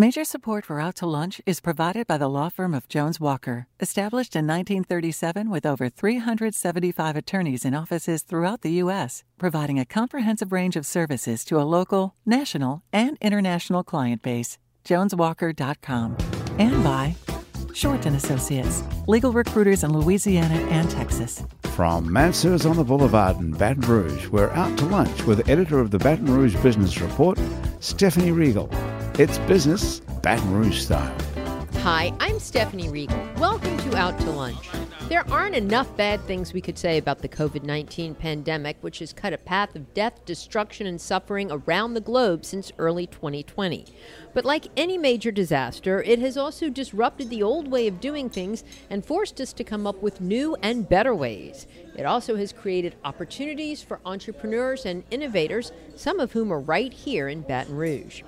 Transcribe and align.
Major 0.00 0.22
support 0.22 0.64
for 0.64 0.78
Out 0.78 0.94
to 0.94 1.06
Lunch 1.06 1.40
is 1.44 1.58
provided 1.58 2.06
by 2.06 2.16
the 2.16 2.28
law 2.28 2.50
firm 2.50 2.72
of 2.72 2.86
Jones 2.86 3.18
Walker, 3.18 3.66
established 3.80 4.36
in 4.36 4.46
1937 4.46 5.50
with 5.50 5.66
over 5.66 5.88
375 5.88 7.16
attorneys 7.16 7.64
in 7.64 7.74
offices 7.74 8.22
throughout 8.22 8.60
the 8.60 8.70
U.S., 8.84 9.24
providing 9.38 9.76
a 9.76 9.84
comprehensive 9.84 10.52
range 10.52 10.76
of 10.76 10.86
services 10.86 11.44
to 11.46 11.60
a 11.60 11.66
local, 11.66 12.14
national, 12.24 12.84
and 12.92 13.18
international 13.20 13.82
client 13.82 14.22
base. 14.22 14.56
JonesWalker.com. 14.84 16.16
And 16.60 16.84
by 16.84 17.16
Shorten 17.74 18.14
Associates, 18.14 18.84
legal 19.08 19.32
recruiters 19.32 19.82
in 19.82 19.92
Louisiana 19.92 20.60
and 20.70 20.88
Texas. 20.88 21.42
From 21.74 22.12
Mansur's 22.12 22.66
on 22.66 22.76
the 22.76 22.84
Boulevard 22.84 23.38
in 23.38 23.50
Baton 23.50 23.82
Rouge, 23.82 24.28
we're 24.28 24.50
out 24.50 24.78
to 24.78 24.84
lunch 24.84 25.24
with 25.24 25.48
editor 25.48 25.80
of 25.80 25.90
the 25.90 25.98
Baton 25.98 26.32
Rouge 26.32 26.54
Business 26.62 27.00
Report, 27.00 27.36
Stephanie 27.80 28.30
Riegel. 28.30 28.70
It's 29.18 29.36
business 29.38 29.98
Baton 30.22 30.52
Rouge 30.52 30.78
style. 30.78 31.12
Hi, 31.78 32.12
I'm 32.20 32.38
Stephanie 32.38 32.88
Riegel. 32.88 33.20
Welcome 33.38 33.76
to 33.78 33.96
Out 33.96 34.16
to 34.20 34.30
Lunch. 34.30 34.70
There 35.08 35.28
aren't 35.28 35.56
enough 35.56 35.96
bad 35.96 36.20
things 36.20 36.52
we 36.52 36.60
could 36.60 36.78
say 36.78 36.98
about 36.98 37.18
the 37.18 37.28
COVID 37.28 37.64
19 37.64 38.14
pandemic, 38.14 38.76
which 38.80 39.00
has 39.00 39.12
cut 39.12 39.32
a 39.32 39.38
path 39.38 39.74
of 39.74 39.92
death, 39.92 40.24
destruction, 40.24 40.86
and 40.86 41.00
suffering 41.00 41.50
around 41.50 41.94
the 41.94 42.00
globe 42.00 42.44
since 42.44 42.70
early 42.78 43.08
2020. 43.08 43.86
But 44.34 44.44
like 44.44 44.68
any 44.76 44.96
major 44.96 45.32
disaster, 45.32 46.00
it 46.00 46.20
has 46.20 46.36
also 46.36 46.68
disrupted 46.68 47.28
the 47.28 47.42
old 47.42 47.66
way 47.66 47.88
of 47.88 47.98
doing 47.98 48.30
things 48.30 48.62
and 48.88 49.04
forced 49.04 49.40
us 49.40 49.52
to 49.54 49.64
come 49.64 49.84
up 49.84 50.00
with 50.00 50.20
new 50.20 50.54
and 50.62 50.88
better 50.88 51.12
ways. 51.12 51.66
It 51.96 52.06
also 52.06 52.36
has 52.36 52.52
created 52.52 52.94
opportunities 53.02 53.82
for 53.82 53.98
entrepreneurs 54.06 54.86
and 54.86 55.02
innovators, 55.10 55.72
some 55.96 56.20
of 56.20 56.30
whom 56.30 56.52
are 56.52 56.60
right 56.60 56.92
here 56.92 57.26
in 57.26 57.40
Baton 57.40 57.74
Rouge. 57.74 58.22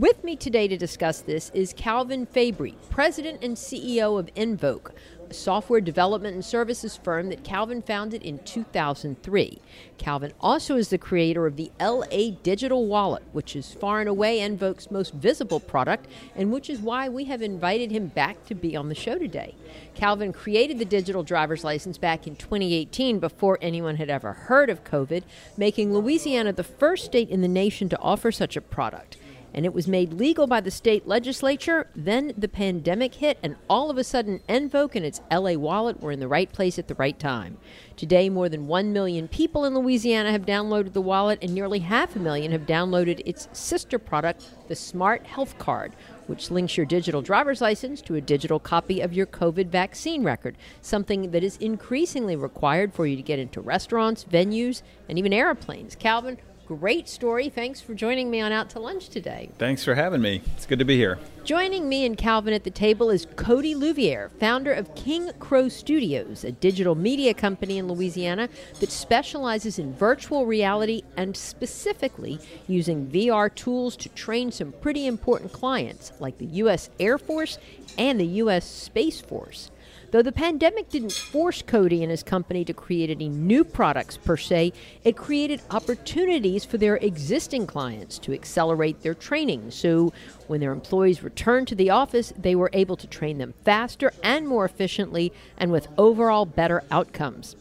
With 0.00 0.24
me 0.24 0.34
today 0.34 0.66
to 0.66 0.78
discuss 0.78 1.20
this 1.20 1.50
is 1.52 1.74
Calvin 1.74 2.24
Fabre, 2.24 2.70
President 2.88 3.44
and 3.44 3.54
CEO 3.54 4.18
of 4.18 4.34
Envoc, 4.34 4.92
a 5.28 5.34
software 5.34 5.82
development 5.82 6.32
and 6.32 6.42
services 6.42 6.96
firm 6.96 7.28
that 7.28 7.44
Calvin 7.44 7.82
founded 7.82 8.22
in 8.22 8.38
2003. 8.38 9.60
Calvin 9.98 10.32
also 10.40 10.76
is 10.76 10.88
the 10.88 10.96
creator 10.96 11.44
of 11.44 11.56
the 11.56 11.70
LA 11.78 12.30
Digital 12.42 12.86
Wallet, 12.86 13.22
which 13.32 13.54
is 13.54 13.74
far 13.74 14.00
and 14.00 14.08
away 14.08 14.38
Envoc's 14.38 14.90
most 14.90 15.12
visible 15.12 15.60
product, 15.60 16.06
and 16.34 16.50
which 16.50 16.70
is 16.70 16.78
why 16.78 17.06
we 17.10 17.24
have 17.24 17.42
invited 17.42 17.90
him 17.90 18.06
back 18.06 18.42
to 18.46 18.54
be 18.54 18.74
on 18.74 18.88
the 18.88 18.94
show 18.94 19.18
today. 19.18 19.54
Calvin 19.94 20.32
created 20.32 20.78
the 20.78 20.86
digital 20.86 21.22
driver's 21.22 21.62
license 21.62 21.98
back 21.98 22.26
in 22.26 22.36
2018 22.36 23.18
before 23.18 23.58
anyone 23.60 23.96
had 23.96 24.08
ever 24.08 24.32
heard 24.32 24.70
of 24.70 24.82
COVID, 24.82 25.24
making 25.58 25.92
Louisiana 25.92 26.54
the 26.54 26.64
first 26.64 27.04
state 27.04 27.28
in 27.28 27.42
the 27.42 27.48
nation 27.48 27.90
to 27.90 27.98
offer 27.98 28.32
such 28.32 28.56
a 28.56 28.62
product 28.62 29.18
and 29.52 29.64
it 29.64 29.74
was 29.74 29.88
made 29.88 30.12
legal 30.12 30.46
by 30.46 30.60
the 30.60 30.70
state 30.70 31.06
legislature. 31.06 31.88
Then 31.94 32.32
the 32.36 32.48
pandemic 32.48 33.14
hit, 33.14 33.38
and 33.42 33.56
all 33.68 33.90
of 33.90 33.98
a 33.98 34.04
sudden, 34.04 34.40
Envoc 34.48 34.94
and 34.94 35.04
its 35.04 35.20
LA 35.30 35.54
wallet 35.54 36.00
were 36.00 36.12
in 36.12 36.20
the 36.20 36.28
right 36.28 36.50
place 36.52 36.78
at 36.78 36.88
the 36.88 36.94
right 36.94 37.18
time. 37.18 37.58
Today, 37.96 38.28
more 38.28 38.48
than 38.48 38.66
1 38.66 38.92
million 38.92 39.28
people 39.28 39.64
in 39.64 39.74
Louisiana 39.74 40.32
have 40.32 40.46
downloaded 40.46 40.92
the 40.92 41.02
wallet, 41.02 41.38
and 41.42 41.54
nearly 41.54 41.80
half 41.80 42.16
a 42.16 42.18
million 42.18 42.52
have 42.52 42.62
downloaded 42.62 43.20
its 43.26 43.48
sister 43.52 43.98
product, 43.98 44.44
the 44.68 44.76
Smart 44.76 45.26
Health 45.26 45.58
Card, 45.58 45.92
which 46.26 46.50
links 46.50 46.76
your 46.76 46.86
digital 46.86 47.22
driver's 47.22 47.60
license 47.60 48.00
to 48.02 48.14
a 48.14 48.20
digital 48.20 48.60
copy 48.60 49.00
of 49.00 49.12
your 49.12 49.26
COVID 49.26 49.66
vaccine 49.66 50.22
record, 50.22 50.56
something 50.80 51.32
that 51.32 51.42
is 51.42 51.56
increasingly 51.56 52.36
required 52.36 52.94
for 52.94 53.06
you 53.06 53.16
to 53.16 53.22
get 53.22 53.38
into 53.38 53.60
restaurants, 53.60 54.24
venues, 54.24 54.82
and 55.08 55.18
even 55.18 55.32
airplanes. 55.32 55.96
Calvin, 55.96 56.38
Great 56.78 57.08
story. 57.08 57.48
Thanks 57.48 57.80
for 57.80 57.94
joining 57.94 58.30
me 58.30 58.40
on 58.40 58.52
Out 58.52 58.70
to 58.70 58.78
Lunch 58.78 59.08
today. 59.08 59.50
Thanks 59.58 59.82
for 59.82 59.96
having 59.96 60.20
me. 60.20 60.40
It's 60.54 60.66
good 60.66 60.78
to 60.78 60.84
be 60.84 60.96
here. 60.96 61.18
Joining 61.42 61.88
me 61.88 62.06
and 62.06 62.16
Calvin 62.16 62.54
at 62.54 62.62
the 62.62 62.70
table 62.70 63.10
is 63.10 63.26
Cody 63.34 63.74
Louviere, 63.74 64.30
founder 64.38 64.72
of 64.72 64.94
King 64.94 65.32
Crow 65.40 65.68
Studios, 65.68 66.44
a 66.44 66.52
digital 66.52 66.94
media 66.94 67.34
company 67.34 67.78
in 67.78 67.88
Louisiana 67.88 68.48
that 68.78 68.92
specializes 68.92 69.80
in 69.80 69.94
virtual 69.94 70.46
reality 70.46 71.02
and 71.16 71.36
specifically 71.36 72.38
using 72.68 73.08
VR 73.08 73.52
tools 73.52 73.96
to 73.96 74.08
train 74.10 74.52
some 74.52 74.70
pretty 74.70 75.08
important 75.08 75.52
clients 75.52 76.12
like 76.20 76.38
the 76.38 76.46
U.S. 76.46 76.88
Air 77.00 77.18
Force 77.18 77.58
and 77.98 78.20
the 78.20 78.26
U.S. 78.26 78.64
Space 78.64 79.20
Force. 79.20 79.72
Though 80.10 80.22
the 80.22 80.32
pandemic 80.32 80.88
didn't 80.88 81.12
force 81.12 81.62
Cody 81.62 82.02
and 82.02 82.10
his 82.10 82.24
company 82.24 82.64
to 82.64 82.74
create 82.74 83.10
any 83.10 83.28
new 83.28 83.62
products 83.62 84.16
per 84.16 84.36
se, 84.36 84.72
it 85.04 85.16
created 85.16 85.62
opportunities 85.70 86.64
for 86.64 86.78
their 86.78 86.96
existing 86.96 87.68
clients 87.68 88.18
to 88.20 88.32
accelerate 88.32 89.02
their 89.02 89.14
training. 89.14 89.70
So 89.70 90.12
when 90.48 90.58
their 90.60 90.72
employees 90.72 91.22
returned 91.22 91.68
to 91.68 91.76
the 91.76 91.90
office, 91.90 92.32
they 92.36 92.56
were 92.56 92.70
able 92.72 92.96
to 92.96 93.06
train 93.06 93.38
them 93.38 93.54
faster 93.64 94.12
and 94.24 94.48
more 94.48 94.64
efficiently 94.64 95.32
and 95.56 95.70
with 95.70 95.86
overall 95.96 96.44
better 96.44 96.82
outcomes. 96.90 97.54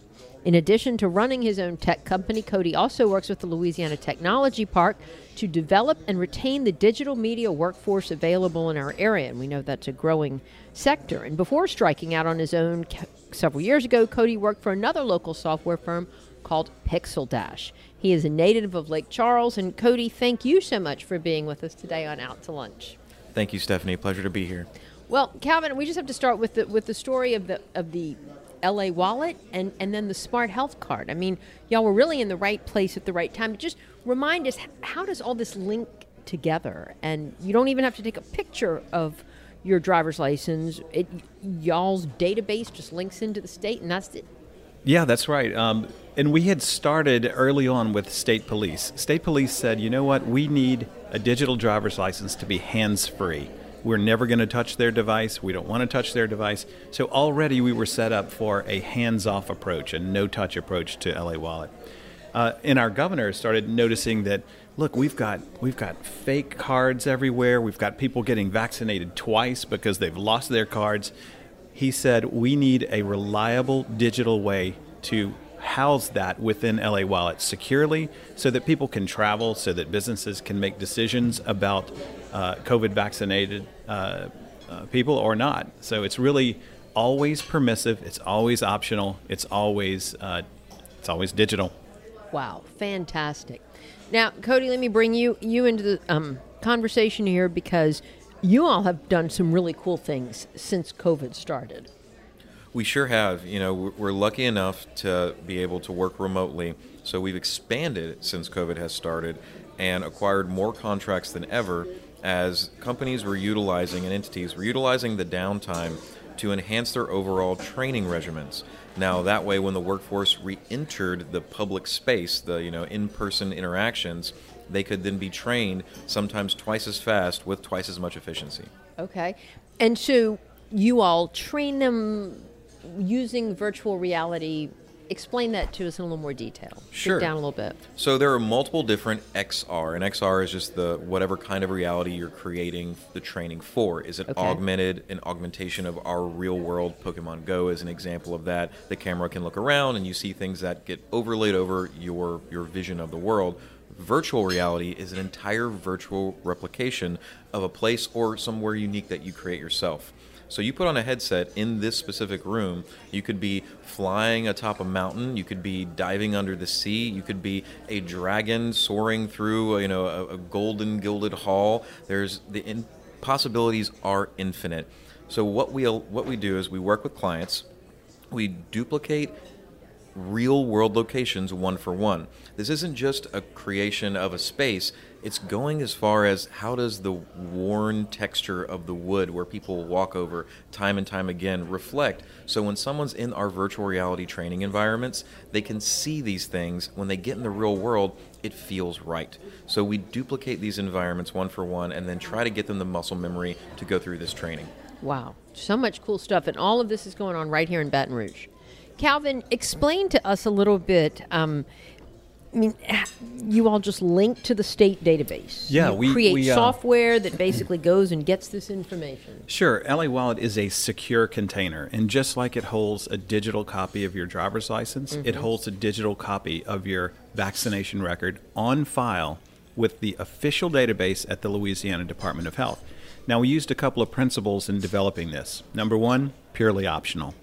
In 0.46 0.56
addition 0.56 0.98
to 0.98 1.10
running 1.10 1.42
his 1.42 1.60
own 1.60 1.76
tech 1.76 2.06
company, 2.06 2.42
Cody 2.42 2.74
also 2.74 3.10
works 3.10 3.28
with 3.28 3.40
the 3.40 3.46
Louisiana 3.46 3.98
Technology 3.98 4.66
Park 4.66 4.96
to 5.36 5.48
develop 5.48 5.98
and 6.08 6.18
retain 6.18 6.64
the 6.64 6.72
digital 6.72 7.18
media 7.18 7.52
workforce 7.52 8.10
available 8.10 8.70
in 8.70 8.78
our 8.78 8.96
area. 8.98 9.30
And 9.30 9.40
we 9.40 9.48
know 9.48 9.62
that's 9.62 9.90
a 9.90 9.92
growing 9.92 10.40
sector. 10.72 11.24
And 11.24 11.36
before 11.36 11.68
striking 11.68 12.14
out 12.14 12.26
on 12.26 12.40
his 12.40 12.54
own 12.54 12.86
several 13.34 13.62
years 13.62 13.84
ago, 13.84 14.08
Cody 14.08 14.38
worked 14.38 14.64
for 14.64 14.72
another 14.72 15.02
local 15.02 15.34
software 15.34 15.78
firm 15.78 16.08
called 16.44 16.72
Pixel 16.88 17.28
Dash. 17.28 17.74
He 17.98 18.14
is 18.14 18.24
a 18.24 18.30
native 18.30 18.76
of 18.76 18.90
Lake 18.90 19.10
Charles. 19.10 19.58
And 19.58 19.76
Cody, 19.76 20.08
thank 20.08 20.46
you 20.46 20.62
so 20.62 20.80
much 20.80 21.04
for 21.04 21.20
being 21.20 21.46
with 21.46 21.66
us 21.66 21.76
today 21.76 22.06
on 22.06 22.22
Out 22.22 22.44
to 22.44 22.54
Lunch. 22.54 22.98
Thank 23.34 23.52
you, 23.52 23.60
Stephanie. 23.60 23.98
Pleasure 23.98 24.24
to 24.24 24.30
be 24.30 24.46
here. 24.46 24.68
Well, 25.10 25.34
Calvin, 25.42 25.76
we 25.76 25.86
just 25.86 25.98
have 25.98 26.08
to 26.08 26.14
start 26.14 26.38
with 26.38 26.54
the 26.54 26.68
with 26.68 26.86
the 26.86 26.94
story 26.94 27.34
of 27.34 27.48
the 27.48 27.60
of 27.74 27.92
the 27.92 28.16
LA 28.64 28.88
Wallet 28.88 29.38
and, 29.54 29.72
and 29.80 29.94
then 29.94 30.08
the 30.08 30.14
Smart 30.14 30.50
Health 30.50 30.80
Card. 30.80 31.10
I 31.10 31.14
mean, 31.14 31.38
y'all 31.70 31.84
were 31.84 31.94
really 31.94 32.22
in 32.22 32.28
the 32.28 32.38
right 32.38 32.64
place 32.66 32.98
at 32.98 33.06
the 33.06 33.14
right 33.14 33.34
time. 33.34 33.58
Just 33.58 33.78
remind 34.06 34.48
us, 34.48 34.58
how 34.82 35.06
does 35.06 35.22
all 35.22 35.36
this 35.36 35.56
link 35.56 35.88
together? 36.26 36.96
And 37.02 37.36
you 37.42 37.54
don't 37.54 37.68
even 37.68 37.84
have 37.84 37.96
to 37.96 38.04
take 38.04 38.18
a 38.18 38.22
picture 38.22 38.84
of 38.92 39.24
your 39.64 39.80
driver's 39.80 40.20
license. 40.20 40.82
It, 40.92 41.08
y'all's 41.42 42.06
database 42.06 42.72
just 42.72 42.94
links 42.94 43.22
into 43.22 43.42
the 43.42 43.48
state, 43.48 43.82
and 43.82 43.92
that's 43.92 44.16
it. 44.16 44.26
Yeah, 44.84 45.06
that's 45.06 45.28
right. 45.28 45.54
Um, 45.56 45.88
and 46.16 46.32
we 46.32 46.44
had 46.44 46.62
started 46.62 47.32
early 47.34 47.68
on 47.68 47.94
with 47.94 48.10
state 48.10 48.48
police. 48.48 48.94
State 48.96 49.24
police 49.24 49.52
said, 49.52 49.80
you 49.80 49.90
know 49.90 50.04
what, 50.04 50.26
we 50.26 50.48
need 50.48 50.88
a 51.12 51.20
digital 51.20 51.56
driver's 51.56 51.98
license 51.98 52.36
to 52.36 52.46
be 52.46 52.58
hands 52.58 53.08
free. 53.08 53.50
We're 53.84 53.98
never 53.98 54.28
going 54.28 54.40
to 54.40 54.48
touch 54.48 54.78
their 54.78 54.92
device. 54.92 55.42
We 55.42 55.54
don't 55.54 55.68
want 55.68 55.82
to 55.82 55.88
touch 55.88 56.14
their 56.14 56.28
device. 56.28 56.66
So 56.92 57.06
already 57.06 57.62
we 57.62 57.72
were 57.72 57.86
set 57.86 58.12
up 58.12 58.32
for 58.32 58.64
a 58.68 58.80
hands 58.80 59.26
off 59.26 59.50
approach, 59.50 59.94
a 59.94 60.00
no 60.00 60.28
touch 60.28 60.58
approach 60.58 60.98
to 61.00 61.12
LA 61.12 61.38
Wallet. 61.38 61.72
Uh, 62.34 62.54
and 62.64 62.78
our 62.78 62.90
governor 62.90 63.34
started 63.34 63.68
noticing 63.68 64.24
that 64.24 64.44
look 64.78 64.96
we've 64.96 65.16
got 65.16 65.42
we've 65.62 65.76
got 65.76 66.06
fake 66.06 66.58
cards 66.58 67.08
everywhere 67.08 67.60
we've 67.60 67.80
got 67.80 67.98
people 67.98 68.22
getting 68.22 68.52
vaccinated 68.52 69.16
twice 69.16 69.66
because 69.66 69.98
they've 69.98 70.16
lost 70.16 70.50
their 70.50 70.66
cards 70.66 71.12
he 71.74 71.90
said 71.90 72.26
we 72.26 72.56
need 72.56 72.88
a 72.92 73.02
reliable 73.02 73.84
digital 73.84 74.42
way 74.42 74.76
to 75.02 75.34
house 75.60 76.10
that 76.10 76.40
within 76.40 76.78
LA 76.78 77.04
Wallet 77.04 77.42
securely 77.42 78.10
so 78.36 78.50
that 78.52 78.66
people 78.66 78.88
can 78.88 79.06
travel, 79.06 79.56
so 79.56 79.74
that 79.74 79.92
businesses 79.92 80.42
can 80.42 80.60
make 80.60 80.80
decisions 80.80 81.42
about 81.46 81.92
uh, 82.34 82.56
COVID 82.56 82.92
vaccinated 82.92 83.68
uh, 83.88 84.30
uh, 84.70 84.86
people 84.86 85.16
or 85.16 85.36
not. 85.36 85.68
So 85.82 86.04
it's 86.04 86.20
really 86.20 86.60
always 86.96 87.42
permissive, 87.42 88.02
it's 88.04 88.20
always 88.20 88.62
optional, 88.62 89.20
it's 89.28 89.46
always, 89.46 90.16
uh, 90.16 90.42
it's 90.98 91.10
always 91.10 91.32
digital. 91.32 91.72
Wow, 92.32 92.64
fantastic. 92.78 93.62
Now, 94.12 94.32
Cody, 94.42 94.70
let 94.70 94.80
me 94.80 94.88
bring 94.88 95.14
you, 95.14 95.38
you 95.40 95.66
into 95.66 95.84
the 95.84 96.00
um, 96.10 96.40
conversation 96.62 97.26
here 97.26 97.48
because 97.48 98.02
you 98.42 98.66
all 98.66 98.84
have 98.84 99.10
done 99.10 99.30
some 99.30 99.52
really 99.52 99.74
cool 99.74 99.98
things 99.98 100.48
since 100.56 100.92
COVID 100.92 101.36
started. 101.36 101.92
We 102.74 102.84
sure 102.84 103.08
have. 103.08 103.46
You 103.46 103.60
know, 103.60 103.74
we're 103.74 104.12
lucky 104.12 104.46
enough 104.46 104.86
to 104.98 105.36
be 105.46 105.60
able 105.60 105.80
to 105.82 105.92
work 105.92 106.20
remotely. 106.20 106.76
So 107.04 107.20
we've 107.20 107.36
expanded 107.36 108.24
since 108.24 108.50
COVID 108.50 108.78
has 108.78 108.94
started 108.94 109.40
and 109.80 110.04
acquired 110.04 110.50
more 110.50 110.74
contracts 110.74 111.32
than 111.32 111.50
ever 111.50 111.88
as 112.22 112.70
companies 112.80 113.24
were 113.24 113.36
utilizing 113.36 114.04
and 114.04 114.14
entities 114.14 114.56
were 114.56 114.64
utilizing 114.64 115.18
the 115.18 115.26
downtime 115.26 115.98
to 116.38 116.52
enhance 116.52 116.94
their 116.94 117.10
overall 117.10 117.56
training 117.56 118.06
regimens. 118.06 118.64
Now 118.98 119.22
that 119.24 119.46
way 119.46 119.60
when 119.60 119.74
the 119.74 119.80
workforce 119.80 120.38
re-entered 120.40 121.32
the 121.32 121.42
public 121.42 121.88
space, 121.88 122.40
the 122.40 122.58
you 122.58 122.72
know 122.72 122.84
in-person 122.84 123.54
interactions, 123.54 124.34
they 124.70 124.84
could 124.84 125.04
then 125.04 125.18
be 125.18 125.30
trained 125.30 125.84
sometimes 126.08 126.54
twice 126.54 126.88
as 126.88 127.00
fast 127.00 127.48
with 127.48 127.62
twice 127.62 127.90
as 127.90 128.00
much 128.00 128.16
efficiency. 128.18 128.66
Okay. 128.98 129.36
And 129.80 129.98
so 129.98 130.40
you 130.72 131.02
all 131.02 131.30
train 131.30 131.80
them 131.80 132.44
using 132.98 133.56
virtual 133.56 133.98
reality 133.98 134.70
explain 135.10 135.54
that 135.54 135.74
to 135.74 135.88
us 135.88 135.98
in 135.98 136.04
a 136.04 136.06
little 136.06 136.18
more 136.22 136.34
detail. 136.34 136.70
Dig 136.76 136.94
Sure. 136.94 137.20
down 137.20 137.32
a 137.32 137.36
little 137.36 137.52
bit. 137.52 137.76
So 137.96 138.20
there 138.20 138.32
are 138.32 138.40
multiple 138.40 138.84
different 138.84 139.24
XR, 139.34 139.96
and 139.96 140.04
XR 140.04 140.44
is 140.44 140.52
just 140.52 140.76
the 140.76 141.00
whatever 141.04 141.36
kind 141.36 141.64
of 141.64 141.72
reality 141.72 142.12
you're 142.12 142.30
creating 142.30 142.96
the 143.14 143.20
training 143.20 143.62
for. 143.62 144.02
Is 144.02 144.20
it 144.20 144.30
Okay. 144.30 144.40
augmented, 144.40 145.04
an 145.10 145.20
augmentation 145.26 145.88
of 145.88 146.00
our 146.06 146.22
real 146.22 146.60
world? 146.60 146.94
Pokemon 147.04 147.46
Go 147.46 147.70
is 147.70 147.82
an 147.82 147.88
example 147.88 148.36
of 148.36 148.46
that. 148.46 148.72
The 148.88 148.96
camera 148.96 149.30
can 149.30 149.44
look 149.44 149.58
around 149.58 149.96
and 149.96 150.06
you 150.06 150.14
see 150.14 150.32
things 150.32 150.60
that 150.60 150.86
get 150.86 151.04
overlaid 151.12 151.56
over 151.56 151.90
your 152.00 152.42
your 152.52 152.62
vision 152.64 153.00
of 153.00 153.10
the 153.10 153.18
world. 153.18 153.60
Virtual 153.98 154.46
reality 154.46 154.92
is 154.92 155.12
an 155.12 155.18
entire 155.18 155.70
virtual 155.70 156.38
replication 156.44 157.18
of 157.52 157.64
a 157.64 157.70
place 157.70 158.08
or 158.14 158.38
somewhere 158.38 158.76
unique 158.76 159.08
that 159.08 159.24
you 159.24 159.34
create 159.34 159.60
yourself. 159.60 160.14
So 160.50 160.64
you 160.64 160.74
put 160.74 160.88
on 160.88 160.98
a 160.98 161.04
headset 161.04 161.52
in 161.56 161.80
this 161.80 161.96
specific 161.96 162.44
room. 162.44 162.84
You 163.12 163.22
could 163.22 163.40
be 163.40 163.64
flying 163.84 164.48
atop 164.48 164.80
a 164.80 164.84
mountain. 164.84 165.38
You 165.38 165.44
could 165.44 165.62
be 165.62 165.86
diving 165.86 166.36
under 166.36 166.56
the 166.56 166.66
sea. 166.66 167.08
You 167.08 167.22
could 167.22 167.44
be 167.44 167.64
a 167.88 168.00
dragon 168.00 168.74
soaring 168.74 169.28
through, 169.28 169.76
uh, 169.76 169.78
you 169.78 169.88
know, 169.88 170.08
a, 170.08 170.26
a 170.34 170.38
golden 170.38 171.00
gilded 171.00 171.34
hall. 171.34 171.86
There's 172.08 172.42
the 172.50 172.62
in, 172.62 172.86
possibilities 173.22 173.92
are 174.04 174.30
infinite. 174.38 174.88
So 175.28 175.46
what 175.46 175.72
we 175.72 175.86
what 175.86 176.26
we 176.26 176.36
do 176.36 176.58
is 176.58 176.70
we 176.70 176.80
work 176.80 177.04
with 177.04 177.14
clients. 177.14 177.64
We 178.32 178.48
duplicate 178.48 179.30
real 180.16 180.66
world 180.66 180.96
locations 180.96 181.54
one 181.54 181.78
for 181.78 181.94
one. 181.94 182.28
This 182.56 182.70
isn't 182.70 182.96
just 182.96 183.28
a 183.34 183.42
creation 183.42 184.18
of 184.18 184.34
a 184.34 184.40
space, 184.40 184.92
it's 185.22 185.40
going 185.40 185.82
as 185.82 185.94
far 185.94 186.26
as 186.26 186.46
how 186.46 186.76
does 186.76 187.02
the 187.02 187.12
worn 187.12 188.06
texture 188.08 188.64
of 188.64 188.86
the 188.86 188.94
wood 188.94 189.30
where 189.30 189.46
people 189.46 189.84
walk 189.84 190.16
over 190.16 190.46
time 190.72 190.98
and 190.98 191.06
time 191.06 191.30
again 191.30 191.70
reflect. 191.70 192.24
So 192.46 192.62
when 192.64 192.76
someone's 192.76 193.14
in 193.14 193.34
our 193.34 193.50
virtual 193.50 193.86
reality 193.86 194.26
training 194.26 194.62
environments, 194.62 195.24
they 195.52 195.62
can 195.62 195.82
see 195.82 196.22
these 196.22 196.46
things. 196.46 196.90
When 196.96 197.08
they 197.08 197.18
get 197.18 197.38
in 197.38 197.44
the 197.44 197.50
real 197.50 197.76
world, 197.76 198.18
it 198.44 198.54
feels 198.54 199.02
right. 199.02 199.38
So 199.68 199.84
we 199.84 199.98
duplicate 199.98 200.62
these 200.62 200.80
environments 200.80 201.34
one 201.34 201.50
for 201.50 201.66
one 201.66 201.92
and 201.92 202.08
then 202.08 202.20
try 202.20 202.44
to 202.44 202.50
get 202.50 202.68
them 202.68 202.80
the 202.80 202.86
muscle 202.86 203.18
memory 203.18 203.58
to 203.78 203.86
go 203.86 204.00
through 204.00 204.20
this 204.20 204.34
training. 204.34 204.68
Wow, 205.02 205.36
so 205.54 205.78
much 205.78 206.02
cool 206.02 206.18
stuff, 206.18 206.48
and 206.48 206.58
all 206.58 206.82
of 206.82 206.90
this 206.90 207.08
is 207.08 207.16
going 207.16 207.36
on 207.36 207.50
right 207.50 207.70
here 207.70 207.80
in 207.80 207.90
Baton 207.90 208.14
Rouge. 208.14 208.48
Calvin, 208.98 209.44
explain 209.50 210.10
to 210.10 210.28
us 210.28 210.46
a 210.46 210.50
little 210.50 210.78
bit. 210.78 211.26
Um, 211.32 211.66
I 212.52 212.58
mean, 212.58 212.74
you 213.44 213.68
all 213.68 213.80
just 213.80 214.02
link 214.02 214.42
to 214.44 214.56
the 214.56 214.64
state 214.64 215.04
database. 215.04 215.68
Yeah, 215.70 215.92
you 215.92 215.96
we- 215.96 216.12
create 216.14 216.34
we, 216.34 216.50
uh, 216.50 216.56
software 216.56 217.20
that 217.20 217.38
basically 217.38 217.78
goes 217.78 218.12
and 218.12 218.26
gets 218.26 218.48
this 218.48 218.72
information. 218.72 219.44
Sure, 219.46 219.84
LA 219.88 220.08
Wallet 220.08 220.40
is 220.40 220.58
a 220.58 220.70
secure 220.70 221.28
container, 221.28 221.90
and 221.92 222.10
just 222.10 222.36
like 222.36 222.58
it 222.58 222.66
holds 222.66 223.06
a 223.08 223.18
digital 223.18 223.64
copy 223.64 224.04
of 224.04 224.16
your 224.16 224.26
driver's 224.26 224.70
license, 224.70 225.14
it 225.14 225.36
holds 225.36 225.68
a 225.68 225.72
digital 225.72 226.16
copy 226.16 226.66
of 226.66 226.88
your 226.88 227.14
vaccination 227.36 228.02
record 228.02 228.40
on 228.56 228.84
file 228.84 229.38
with 229.76 230.00
the 230.00 230.16
official 230.18 230.72
database 230.72 231.30
at 231.30 231.42
the 231.42 231.50
Louisiana 231.50 232.04
Department 232.04 232.48
of 232.48 232.56
Health. 232.56 232.84
Now, 233.28 233.40
we 233.42 233.48
used 233.48 233.70
a 233.70 233.76
couple 233.76 234.02
of 234.02 234.10
principles 234.10 234.68
in 234.68 234.80
developing 234.80 235.30
this. 235.30 235.62
Number 235.76 235.96
one, 235.96 236.34
purely 236.54 236.88
optional. 236.88 237.36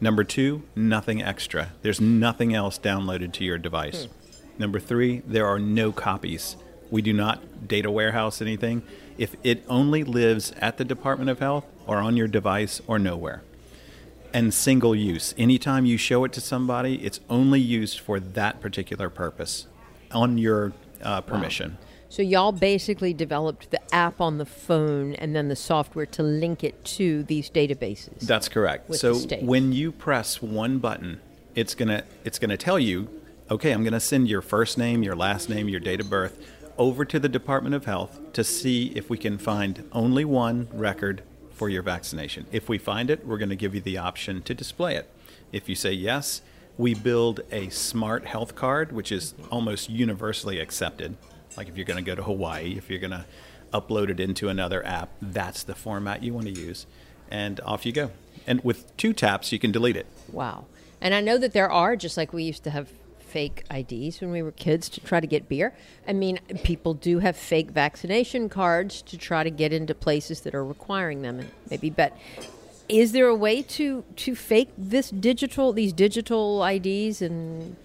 Number 0.00 0.24
two, 0.24 0.64
nothing 0.74 1.22
extra. 1.22 1.72
There's 1.82 2.00
nothing 2.00 2.52
else 2.52 2.78
downloaded 2.78 3.32
to 3.34 3.44
your 3.44 3.58
device. 3.58 4.08
Number 4.60 4.78
three, 4.78 5.22
there 5.26 5.46
are 5.46 5.58
no 5.58 5.90
copies. 5.90 6.54
We 6.90 7.00
do 7.00 7.14
not 7.14 7.66
data 7.66 7.90
warehouse 7.90 8.42
anything. 8.42 8.82
If 9.16 9.34
it 9.42 9.64
only 9.70 10.04
lives 10.04 10.52
at 10.58 10.76
the 10.76 10.84
Department 10.84 11.30
of 11.30 11.38
Health 11.38 11.64
or 11.86 11.96
on 11.96 12.14
your 12.14 12.28
device 12.28 12.82
or 12.86 12.98
nowhere. 12.98 13.42
And 14.34 14.52
single 14.52 14.94
use. 14.94 15.34
Anytime 15.38 15.86
you 15.86 15.96
show 15.96 16.24
it 16.24 16.34
to 16.34 16.42
somebody, 16.42 16.96
it's 17.02 17.20
only 17.30 17.58
used 17.58 18.00
for 18.00 18.20
that 18.20 18.60
particular 18.60 19.08
purpose 19.08 19.66
on 20.12 20.36
your 20.36 20.74
uh, 21.02 21.22
permission. 21.22 21.78
So 22.10 22.20
y'all 22.20 22.52
basically 22.52 23.14
developed 23.14 23.70
the 23.70 23.80
app 23.94 24.20
on 24.20 24.36
the 24.36 24.44
phone 24.44 25.14
and 25.14 25.34
then 25.34 25.48
the 25.48 25.56
software 25.56 26.06
to 26.06 26.22
link 26.22 26.62
it 26.62 26.84
to 26.96 27.22
these 27.22 27.48
databases. 27.48 28.20
That's 28.20 28.50
correct. 28.50 28.94
so 28.94 29.14
when 29.40 29.72
you 29.72 29.90
press 29.90 30.42
one 30.42 30.80
button, 30.80 31.20
it's 31.54 31.74
gonna 31.74 32.04
it's 32.24 32.38
gonna 32.38 32.56
tell 32.58 32.78
you, 32.78 33.08
okay, 33.50 33.72
I'm 33.72 33.84
gonna 33.84 34.00
send 34.00 34.28
your 34.28 34.42
first 34.42 34.78
name, 34.78 35.02
your 35.02 35.16
last 35.16 35.48
name, 35.48 35.68
your 35.68 35.80
date 35.80 36.00
of 36.00 36.08
birth 36.08 36.38
over 36.78 37.04
to 37.04 37.18
the 37.18 37.28
Department 37.28 37.74
of 37.74 37.84
Health 37.84 38.32
to 38.32 38.44
see 38.44 38.92
if 38.94 39.10
we 39.10 39.18
can 39.18 39.38
find 39.38 39.88
only 39.92 40.24
one 40.24 40.68
record 40.72 41.22
for 41.50 41.68
your 41.68 41.82
vaccination. 41.82 42.46
If 42.52 42.68
we 42.68 42.78
find 42.78 43.10
it, 43.10 43.26
we're 43.26 43.38
gonna 43.38 43.56
give 43.56 43.74
you 43.74 43.80
the 43.80 43.98
option 43.98 44.42
to 44.42 44.54
display 44.54 44.96
it. 44.96 45.10
If 45.52 45.68
you 45.68 45.74
say 45.74 45.92
yes, 45.92 46.42
we 46.80 46.94
build 46.94 47.40
a 47.50 47.68
smart 47.68 48.24
health 48.24 48.54
card, 48.54 48.92
which 48.92 49.12
is 49.12 49.34
almost 49.50 49.90
universally 49.90 50.58
accepted. 50.58 51.16
Like 51.56 51.68
if 51.68 51.76
you're 51.76 51.84
going 51.84 52.02
to 52.02 52.10
go 52.10 52.14
to 52.14 52.22
Hawaii, 52.22 52.76
if 52.78 52.88
you're 52.88 52.98
going 52.98 53.10
to 53.10 53.26
upload 53.72 54.08
it 54.08 54.18
into 54.18 54.48
another 54.48 54.84
app, 54.86 55.10
that's 55.20 55.62
the 55.62 55.74
format 55.74 56.22
you 56.22 56.32
want 56.32 56.46
to 56.46 56.52
use. 56.52 56.86
And 57.30 57.60
off 57.60 57.84
you 57.84 57.92
go. 57.92 58.12
And 58.46 58.64
with 58.64 58.96
two 58.96 59.12
taps, 59.12 59.52
you 59.52 59.58
can 59.58 59.70
delete 59.70 59.96
it. 59.96 60.06
Wow. 60.32 60.64
And 61.02 61.12
I 61.14 61.20
know 61.20 61.36
that 61.36 61.52
there 61.52 61.70
are, 61.70 61.96
just 61.96 62.16
like 62.16 62.32
we 62.32 62.44
used 62.44 62.64
to 62.64 62.70
have 62.70 62.88
fake 63.30 63.64
IDs 63.72 64.20
when 64.20 64.30
we 64.32 64.42
were 64.42 64.52
kids 64.52 64.88
to 64.90 65.00
try 65.00 65.20
to 65.20 65.26
get 65.26 65.48
beer. 65.48 65.72
I 66.06 66.12
mean, 66.12 66.40
people 66.64 66.94
do 66.94 67.20
have 67.20 67.36
fake 67.36 67.70
vaccination 67.70 68.48
cards 68.48 69.02
to 69.02 69.16
try 69.16 69.44
to 69.44 69.50
get 69.50 69.72
into 69.72 69.94
places 69.94 70.40
that 70.42 70.54
are 70.54 70.64
requiring 70.64 71.22
them. 71.22 71.38
And 71.38 71.50
maybe, 71.70 71.90
but 71.90 72.16
is 72.88 73.12
there 73.12 73.28
a 73.28 73.34
way 73.34 73.62
to 73.62 74.04
to 74.16 74.34
fake 74.34 74.70
this 74.76 75.10
digital 75.10 75.72
these 75.72 75.92
digital 75.92 76.64
IDs 76.64 77.22
and 77.22 77.76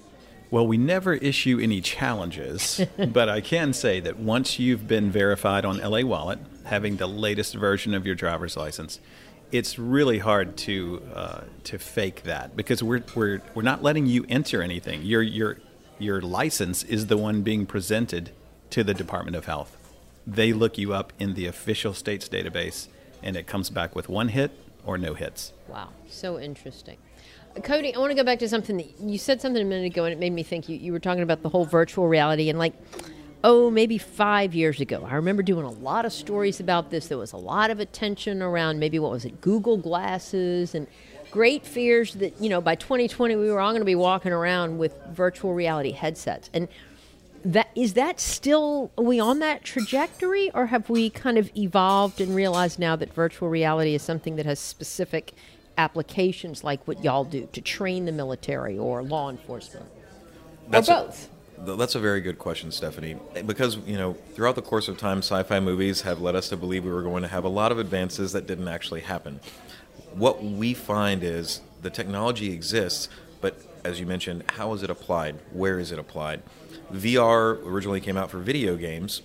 Well, 0.49 0.65
we 0.65 0.77
never 0.77 1.13
issue 1.13 1.59
any 1.61 1.81
challenges, 1.81 2.81
but 2.97 3.29
I 3.29 3.41
can 3.41 3.73
say 3.73 3.99
that 3.99 4.17
once 4.17 4.59
you've 4.59 4.87
been 4.87 5.11
verified 5.11 5.63
on 5.65 5.77
LA 5.77 6.01
Wallet, 6.01 6.39
having 6.65 6.97
the 6.97 7.07
latest 7.07 7.53
version 7.53 7.93
of 7.93 8.05
your 8.05 8.15
driver's 8.15 8.57
license, 8.57 8.99
it's 9.57 9.79
really 9.79 10.19
hard 10.19 10.57
to 10.57 11.01
uh, 11.13 11.41
to 11.65 11.77
fake 11.77 12.23
that 12.23 12.55
because 12.55 12.83
we're 12.83 13.03
we're 13.15 13.41
we're 13.53 13.63
not 13.63 13.83
letting 13.83 14.05
you 14.05 14.25
enter 14.29 14.61
anything. 14.61 15.03
Your 15.03 15.21
your 15.21 15.57
your 15.99 16.21
license 16.21 16.83
is 16.83 17.07
the 17.07 17.17
one 17.17 17.41
being 17.41 17.65
presented 17.65 18.31
to 18.71 18.83
the 18.83 18.93
Department 18.93 19.35
of 19.35 19.45
Health. 19.45 19.77
They 20.27 20.53
look 20.53 20.77
you 20.77 20.93
up 20.93 21.13
in 21.19 21.35
the 21.35 21.45
official 21.45 21.93
state's 21.93 22.27
database, 22.27 22.87
and 23.21 23.35
it 23.35 23.47
comes 23.47 23.69
back 23.69 23.95
with 23.95 24.09
one 24.09 24.29
hit 24.29 24.51
or 24.85 24.97
no 24.97 25.13
hits. 25.13 25.53
Wow, 25.67 25.89
so 26.09 26.39
interesting. 26.39 26.97
Cody, 27.63 27.95
I 27.95 27.99
want 27.99 28.11
to 28.11 28.15
go 28.15 28.23
back 28.23 28.39
to 28.39 28.49
something 28.49 28.77
that 28.77 28.99
you 28.99 29.17
said 29.17 29.41
something 29.41 29.61
a 29.61 29.65
minute 29.65 29.85
ago, 29.85 30.03
and 30.03 30.11
it 30.11 30.19
made 30.19 30.33
me 30.33 30.43
think 30.43 30.67
you, 30.67 30.77
you 30.77 30.91
were 30.91 30.99
talking 30.99 31.23
about 31.23 31.41
the 31.41 31.49
whole 31.49 31.65
virtual 31.65 32.07
reality. 32.07 32.49
And 32.49 32.59
like, 32.59 32.73
oh, 33.45 33.69
maybe 33.69 33.99
five 33.99 34.55
years 34.55 34.81
ago, 34.81 35.07
I 35.07 35.13
remember 35.13 35.43
doing 35.43 35.65
a 35.65 35.71
lot 35.71 36.03
of 36.03 36.11
stories 36.11 36.59
about 36.59 36.89
this. 36.89 37.07
There 37.07 37.17
was 37.19 37.31
a 37.31 37.37
lot 37.37 37.69
of 37.69 37.79
attention 37.79 38.41
around 38.41 38.79
maybe 38.79 38.97
what 38.97 39.11
was 39.11 39.23
it, 39.23 39.39
Google 39.39 39.77
Glasses, 39.77 40.73
and 40.73 40.87
great 41.29 41.63
fears 41.63 42.15
that, 42.15 42.41
you 42.41 42.49
know, 42.49 42.59
by 42.59 42.73
2020, 42.73 43.35
we 43.35 43.51
were 43.51 43.59
all 43.59 43.69
going 43.69 43.81
to 43.81 43.85
be 43.85 43.93
walking 43.93 44.31
around 44.31 44.79
with 44.79 44.97
virtual 45.11 45.53
reality 45.53 45.91
headsets. 45.91 46.49
And 46.55 46.67
that 47.45 47.69
is 47.75 47.93
that 47.93 48.19
still 48.19 48.91
are 48.97 49.03
we 49.03 49.19
on 49.19 49.37
that 49.37 49.63
trajectory 49.63 50.49
or 50.55 50.65
have 50.65 50.89
we 50.89 51.11
kind 51.11 51.37
of 51.37 51.55
evolved 51.55 52.19
and 52.19 52.33
realized 52.33 52.79
now 52.79 52.95
that 52.95 53.13
virtual 53.13 53.47
reality 53.49 53.93
is 53.93 54.01
something 54.01 54.37
that 54.37 54.47
has 54.47 54.59
specific 54.59 55.33
applications 55.77 56.63
like 56.63 56.87
what 56.87 57.03
y'all 57.03 57.23
do 57.23 57.47
to 57.53 57.61
train 57.61 58.05
the 58.05 58.11
military 58.11 58.75
or 58.75 59.03
law 59.03 59.29
enforcement 59.29 59.85
That's 60.69 60.89
or 60.89 61.03
both 61.03 61.19
Th- 61.19 61.34
That's 61.57 61.95
a 61.95 61.99
very 61.99 62.21
good 62.21 62.37
question, 62.37 62.71
Stephanie. 62.71 63.17
Because, 63.45 63.77
you 63.77 63.97
know, 63.97 64.13
throughout 64.33 64.55
the 64.55 64.61
course 64.61 64.87
of 64.87 64.97
time, 64.97 65.19
sci 65.19 65.43
fi 65.43 65.59
movies 65.59 66.01
have 66.01 66.21
led 66.21 66.35
us 66.35 66.49
to 66.49 66.57
believe 66.57 66.83
we 66.83 66.91
were 66.91 67.03
going 67.03 67.21
to 67.23 67.29
have 67.29 67.43
a 67.43 67.49
lot 67.49 67.71
of 67.71 67.79
advances 67.79 68.33
that 68.33 68.45
didn't 68.45 68.67
actually 68.67 69.01
happen. 69.01 69.39
What 70.13 70.43
we 70.43 70.73
find 70.73 71.23
is 71.23 71.61
the 71.81 71.89
technology 71.89 72.51
exists, 72.51 73.09
but 73.41 73.57
as 73.83 73.99
you 73.99 74.05
mentioned, 74.05 74.43
how 74.51 74.73
is 74.73 74.83
it 74.83 74.89
applied? 74.89 75.35
Where 75.51 75.79
is 75.79 75.91
it 75.91 75.99
applied? 75.99 76.41
VR 76.91 77.63
originally 77.65 78.01
came 78.01 78.17
out 78.17 78.29
for 78.29 78.39
video 78.39 78.75
games, 78.75 79.21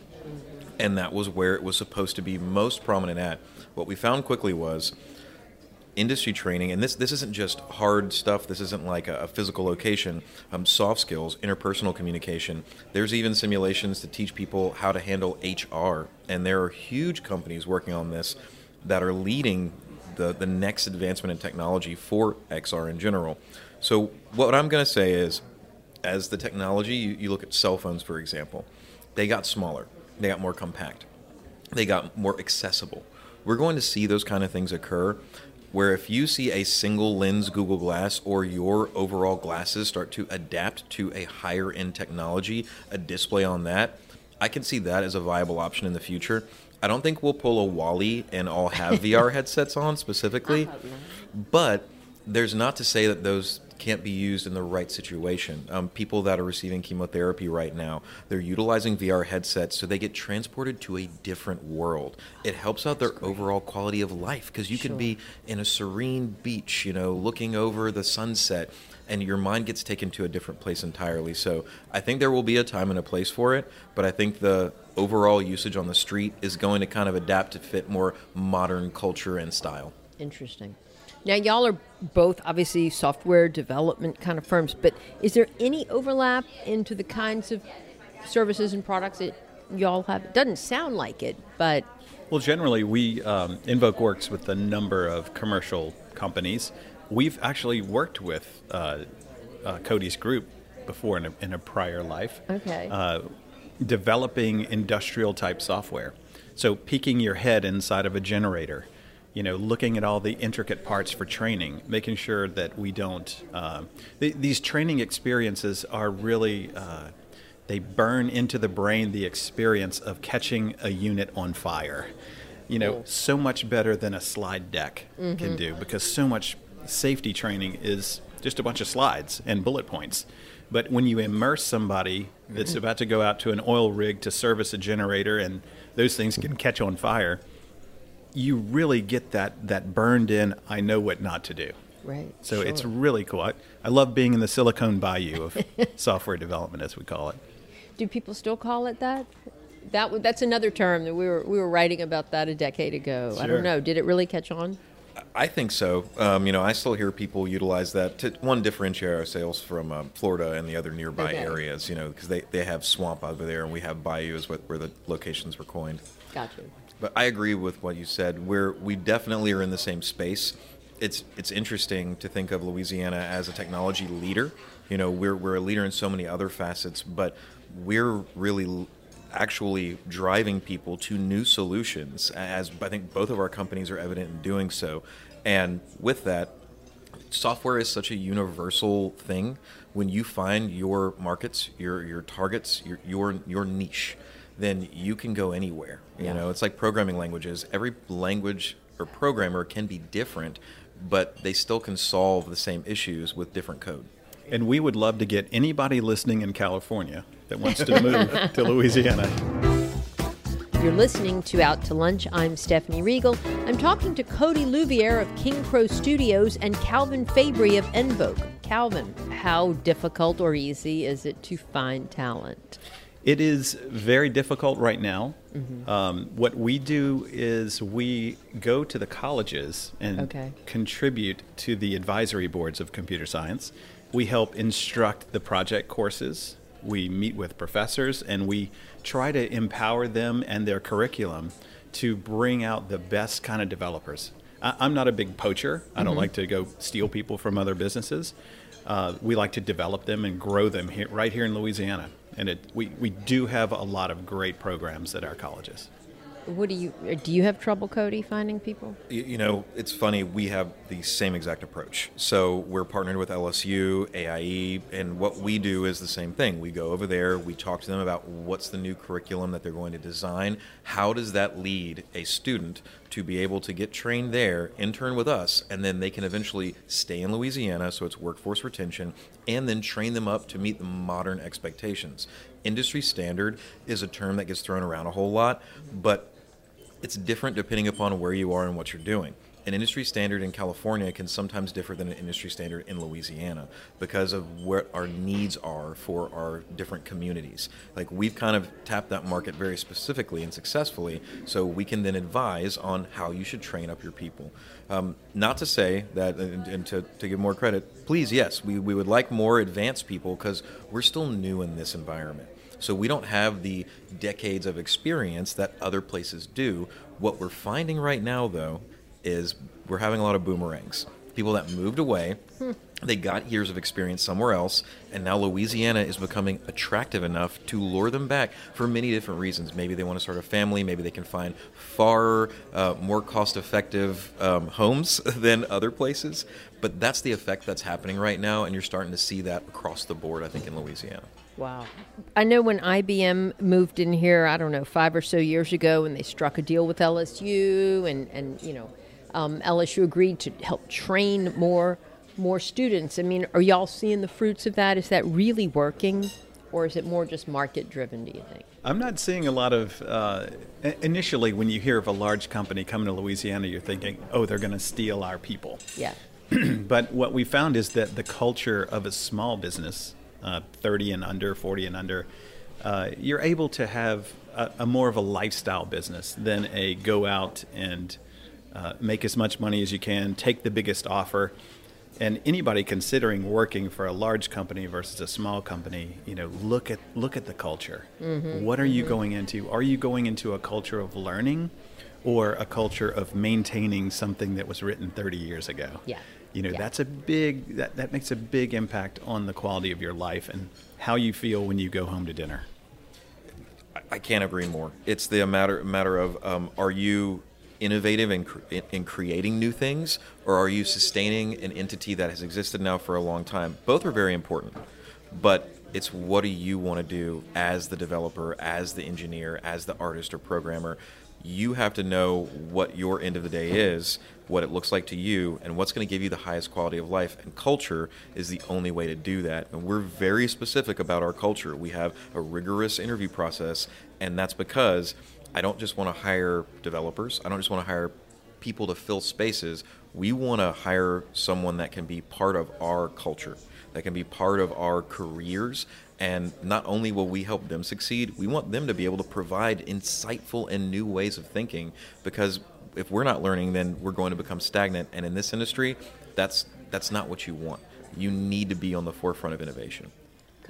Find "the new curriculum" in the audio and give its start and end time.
268.70-269.50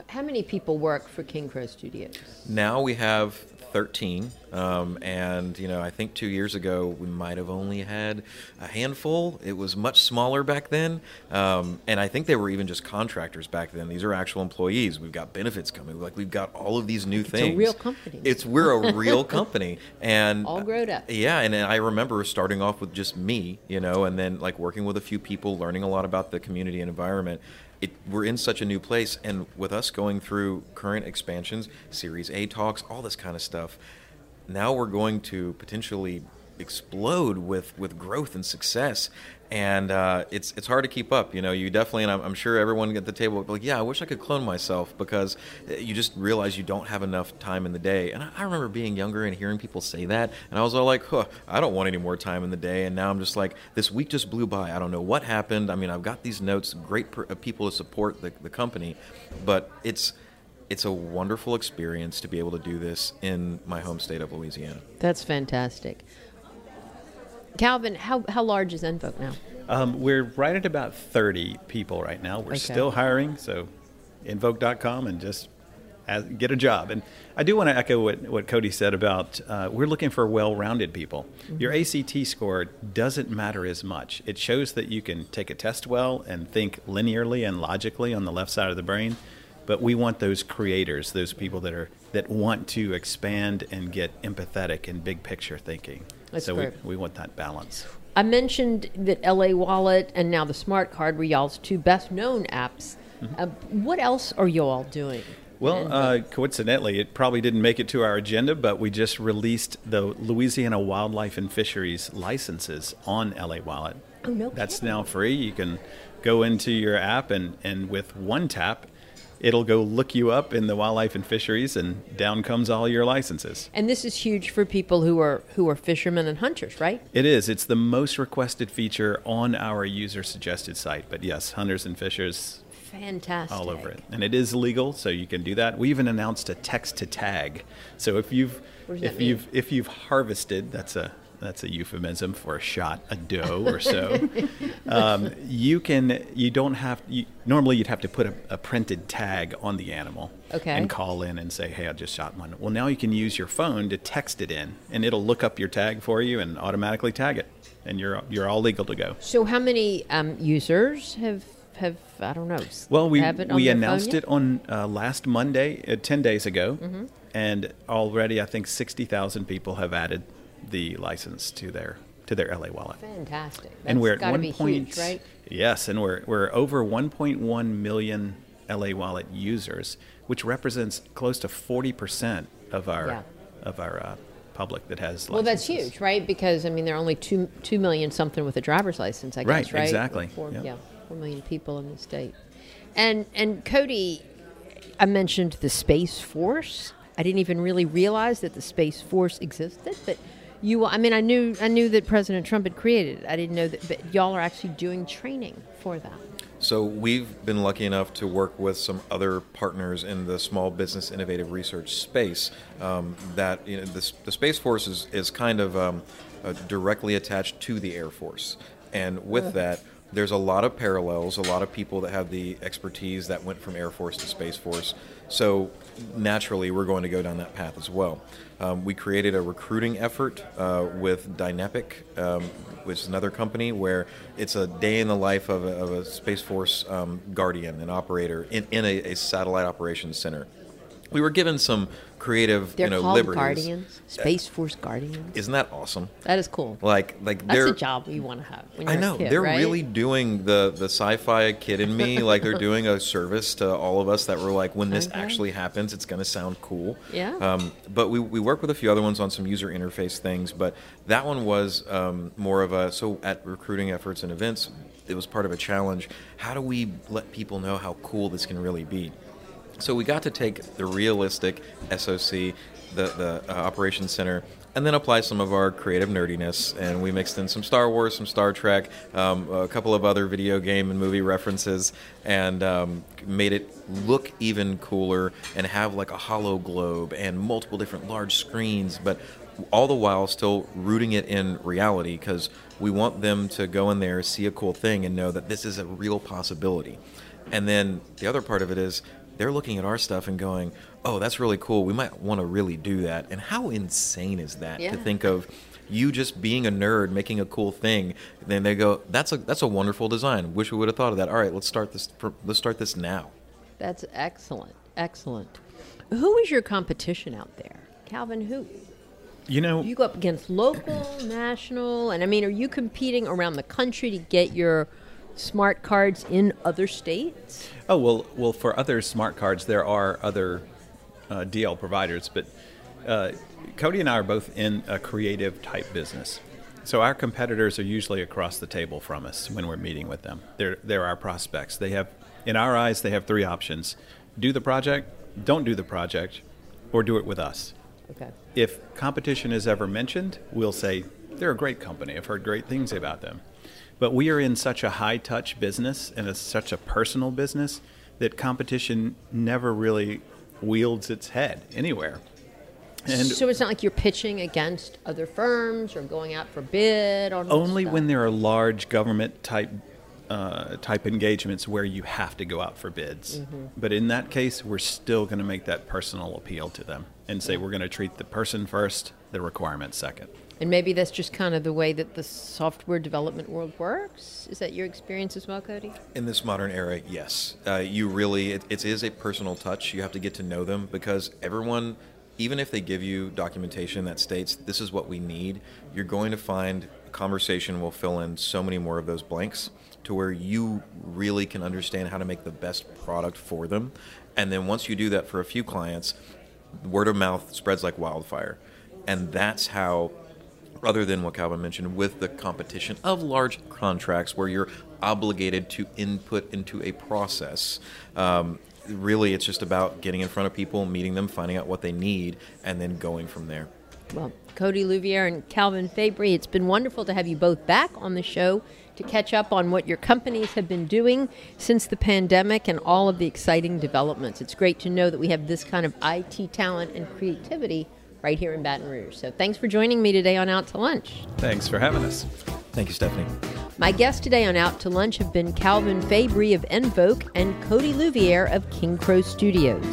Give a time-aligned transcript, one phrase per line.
[0.09, 2.17] How many people work for King Crow Studios?
[2.49, 4.31] Now we have 13.
[4.53, 8.23] Um, and, you know, I think two years ago we might have only had
[8.61, 9.41] a handful.
[9.45, 11.01] It was much smaller back then.
[11.31, 13.89] Um, and I think they were even just contractors back then.
[13.89, 14.99] These are actual employees.
[14.99, 16.01] We've got benefits coming.
[16.01, 17.49] Like, we've got all of these new it's things.
[17.49, 18.21] It's a real company.
[18.25, 19.79] It's, we're a real company.
[20.01, 21.05] And all grown up.
[21.09, 21.41] Yeah.
[21.41, 24.97] And I remember starting off with just me, you know, and then like working with
[24.97, 27.41] a few people, learning a lot about the community and environment
[27.81, 32.31] it, we're in such a new place, and with us going through current expansions, Series
[32.31, 33.79] A talks, all this kind of stuff,
[34.49, 36.23] now we're going to potentially
[36.61, 39.11] explode with with growth and success
[39.51, 41.35] and uh, it's it's hard to keep up.
[41.35, 43.83] You know, you definitely, and I'm, I'm sure everyone at the table like, yeah, I
[43.83, 45.37] wish I could clone myself because
[45.69, 48.13] you just realize you don't have enough time in the day.
[48.13, 50.85] And I, I remember being younger and hearing people say that, and I was all
[50.85, 52.85] like, huh, I don't want any more time in the day.
[52.87, 54.75] And now I'm just like, this week just blew by.
[54.75, 55.71] I don't know what happened.
[55.71, 58.97] I mean, I've got these notes, great per, uh, people to support the, the company,
[59.45, 60.13] but it's
[60.69, 64.33] it's a wonderful experience to be able to do this in my home state of
[64.33, 64.81] Louisiana.
[65.01, 66.05] That's fantastic.
[67.61, 69.33] Calvin, how, how large is Envoc now?
[69.69, 72.41] Um, we're right at about 30 people right now.
[72.41, 72.59] We're okay.
[72.59, 73.69] still hiring, so
[74.25, 75.51] envoc.com and just
[76.39, 76.91] get a job.
[76.91, 77.03] And
[77.37, 80.57] I do want to echo what, what Cody said about uh, we're looking for well
[80.57, 81.27] rounded people.
[81.49, 81.61] Mm-hmm.
[81.61, 84.23] Your ACT score doesn't matter as much.
[84.25, 88.25] It shows that you can take a test well and think linearly and logically on
[88.25, 89.19] the left side of the brain.
[89.67, 94.23] But we want those creators, those people that are that want to expand and get
[94.23, 96.07] empathetic and big picture thinking.
[96.31, 97.87] That's so we, we want that balance.
[98.17, 102.45] I mentioned that LA Wallet and now the Smart Card were y'all's two best known
[102.47, 102.97] apps.
[103.23, 103.35] Mm-hmm.
[103.39, 105.23] Uh, what else are you all doing?
[105.61, 109.77] Well, uh, coincidentally, it probably didn't make it to our agenda, but we just released
[109.85, 113.99] the Louisiana Wildlife and Fisheries licenses on LA Wallet.
[114.25, 114.49] Oh, no.
[114.49, 114.89] That's kidding.
[114.89, 115.35] now free.
[115.35, 115.79] You can
[116.23, 118.87] go into your app and, and with one tap,
[119.41, 123.05] it'll go look you up in the wildlife and fisheries and down comes all your
[123.05, 123.71] licenses.
[123.73, 127.03] And this is huge for people who are who are fishermen and hunters right?
[127.13, 127.49] It is.
[127.49, 132.63] It's the most requested feature on our user suggested site but yes hunters and fishers
[132.91, 133.57] fantastic.
[133.57, 134.03] all over it.
[134.11, 135.79] And it is legal so you can do that.
[135.79, 137.65] We even announced a text to tag.
[137.97, 142.61] So if you've if you've if you've harvested that's a that's a euphemism for a
[142.61, 144.29] shot a doe or so.
[144.89, 149.09] um, you can you don't have you, normally you'd have to put a, a, printed
[149.09, 150.73] tag on the animal okay.
[150.73, 152.55] and call in and say, hey, I just shot one.
[152.59, 155.59] Well, now you can use your phone to text it in, and it'll look up
[155.59, 157.47] your tag for you and automatically tag it,
[157.85, 159.17] and you're you're all legal to go.
[159.21, 161.45] So, how many um, users have
[161.77, 162.61] have I don't know.
[162.91, 166.47] Well, we have it on we announced it on uh, last Monday, uh, ten days
[166.47, 167.07] ago, Mm-hmm.
[167.35, 170.23] and already I think sixty thousand people have added
[170.71, 172.97] the license to their to their LA wallet.
[173.01, 173.73] Fantastic.
[173.85, 175.21] and we're at one point, huge, right?
[175.51, 178.37] yes, and we're we're over 1.1 million
[178.69, 179.97] LA Wallet users,
[180.29, 183.23] which represents close to 40 percent of our Yeah.
[183.63, 184.17] of our uh,
[184.55, 185.29] public that has.
[185.29, 186.25] Well, that's huge, right?
[186.25, 189.37] Because I mean, there are only two two million something with a driver's license.
[189.37, 189.83] I Right, guess, right?
[189.83, 190.63] exactly, Four, yeah.
[190.63, 190.77] Yeah,
[191.09, 192.35] four million people in the state.
[192.95, 194.23] And and Cody,
[195.01, 196.93] I mentioned the Space Force.
[197.19, 200.17] I didn't even really realize that the Space Force existed, but.
[200.63, 203.27] You, I mean, I knew, I knew that President Trump had created it.
[203.29, 206.13] I didn't know that, but y'all are actually doing training for that.
[206.59, 211.11] So we've been lucky enough to work with some other partners in the small business
[211.11, 212.51] innovative research space.
[212.83, 216.03] Um, that you know, the, the Space Force is, is kind of um,
[216.45, 218.59] uh, directly attached to the Air Force,
[218.93, 219.81] and with that,
[220.13, 221.39] there's a lot of parallels.
[221.39, 224.57] A lot of people that have the expertise that went from Air Force to Space
[224.57, 224.93] Force.
[225.29, 225.71] So
[226.17, 228.21] naturally, we're going to go down that path as well.
[228.61, 232.43] Um, we created a recruiting effort uh, with Dynepic, um,
[232.85, 236.05] which is another company where it's a day in the life of a, of a
[236.05, 240.47] Space Force um, guardian, an operator in, in a, a satellite operations center.
[241.11, 243.35] We were given some creative, They're you know, called liberties.
[243.37, 245.37] Guardians, Space Force Guardians.
[245.37, 246.09] Isn't that awesome?
[246.23, 246.77] That is cool.
[246.83, 248.65] Like, like That's a job you want to have.
[248.77, 249.57] When I you're a know kid, they're right?
[249.59, 252.19] really doing the the sci-fi kid in me.
[252.23, 255.19] like they're doing a service to all of us that were like, when this Okay.
[255.19, 256.97] actually happens, it's going to sound cool.
[257.13, 257.35] Yeah.
[257.37, 260.53] Um, but we we work with a few other ones on some user interface things.
[260.53, 260.75] But
[261.07, 264.71] that one was um, more of a so at recruiting efforts and events,
[265.09, 266.09] it was part of a challenge.
[266.37, 269.11] How do we let people know how cool this can really be?
[269.81, 272.55] So we got to take the realistic SOC,
[272.95, 276.77] the the uh, operations center, and then apply some of our creative nerdiness.
[276.79, 280.27] And we mixed in some Star Wars, some Star Trek, um, a couple of other
[280.27, 281.95] video game and movie references,
[282.27, 283.75] and um, made it
[284.07, 289.19] look even cooler and have like a hollow globe and multiple different large screens, but
[289.71, 294.01] all the while still rooting it in reality because we want them to go in
[294.01, 296.99] there, see a cool thing, and know that this is a real possibility.
[297.53, 299.03] And then the other part of it is
[299.41, 300.71] they're looking at our stuff and going,
[301.03, 301.85] "Oh, that's really cool.
[301.87, 304.91] We might want to really do that." And how insane is that Yeah.
[304.93, 305.49] to think of
[305.89, 308.13] you just being a nerd making a cool thing?
[308.47, 310.55] Then they go, "That's a that's a wonderful design.
[310.55, 312.11] Wish we would have thought of that." All right, let's start this.
[312.45, 313.31] Let's start this now.
[313.79, 314.75] That's excellent.
[314.95, 315.59] Excellent.
[316.11, 317.81] Who is your competition out there?
[318.05, 318.67] Calvin, who?
[319.49, 323.55] You know, You go up against local, national, and I mean, are you competing around
[323.55, 324.87] the country to get your
[325.41, 327.69] smart cards in other states?
[327.89, 330.63] Oh well, well for other smart cards there are other
[331.31, 332.47] uh, DL providers, but
[333.07, 333.33] uh,
[333.77, 336.41] Cody and I are both in a creative type business.
[336.85, 340.41] So our competitors are usually across the table from us when we're meeting with them.
[340.57, 341.77] They're they're our prospects.
[341.77, 342.09] They have,
[342.47, 343.97] in our eyes, they have three options:
[344.39, 345.09] do the project,
[345.45, 346.41] don't do the project,
[346.93, 347.75] or do it with us.
[348.11, 348.31] Okay.
[348.55, 352.17] If competition is ever mentioned, we'll say they're a great company.
[352.17, 353.41] I've heard great things about them.
[354.01, 357.81] But we are in such a high touch business and it's such a personal business
[358.19, 360.23] that competition never really
[360.61, 362.21] wields its head anywhere.
[363.07, 367.33] And so it's not like you're pitching against other firms or going out for bid
[367.33, 369.71] on only when there are large government type
[370.29, 373.41] uh, type engagements where you have to go out for bids.
[373.77, 377.43] But in that case, we're still going to make that personal appeal to them and
[377.43, 380.29] say we're going to treat the person first, the requirement second.
[380.61, 384.47] And maybe that's just kind of the way that the software development world works.
[384.51, 385.93] Is that your experience as well, Cody?
[386.15, 387.57] In this modern era, yes.
[387.67, 389.95] Uh, you really, it, it is a personal touch.
[389.95, 391.97] You have to get to know them because everyone,
[392.37, 395.63] even if they give you documentation that states this is what we need,
[395.95, 399.71] you're going to find a conversation will fill in so many more of those blanks
[400.05, 403.93] to where you really can understand how to make the best product for them.
[404.37, 406.13] And then once you do that for a few clients,
[406.85, 408.59] word of mouth spreads like wildfire.
[409.07, 410.11] And that's how
[410.81, 414.69] rather than what Calvin mentioned with the competition of large contracts where you're
[415.03, 417.81] obligated to input into a process.
[418.17, 421.83] Um, really, it's just about getting in front of people, meeting them, finding out what
[421.83, 423.69] they need, and then going from there.
[424.15, 428.15] Well, Cody Louviere and Calvin Fabre, it's been wonderful to have you both back on
[428.15, 428.63] the show
[428.97, 433.09] to catch up on what your companies have been doing since the pandemic and all
[433.09, 434.41] of the exciting developments.
[434.41, 437.87] It's great to know that we have this kind of IT talent and creativity
[438.23, 439.17] right here in Baton Rouge.
[439.17, 441.25] So thanks for joining me today on Out to Lunch.
[441.39, 442.25] Thanks for having us.
[442.73, 443.27] Thank you, Stephanie.
[443.79, 447.93] My guests today on Out to Lunch have been Calvin Fabre of Envoc and Cody
[447.93, 449.85] Louviere of King Crow Studios.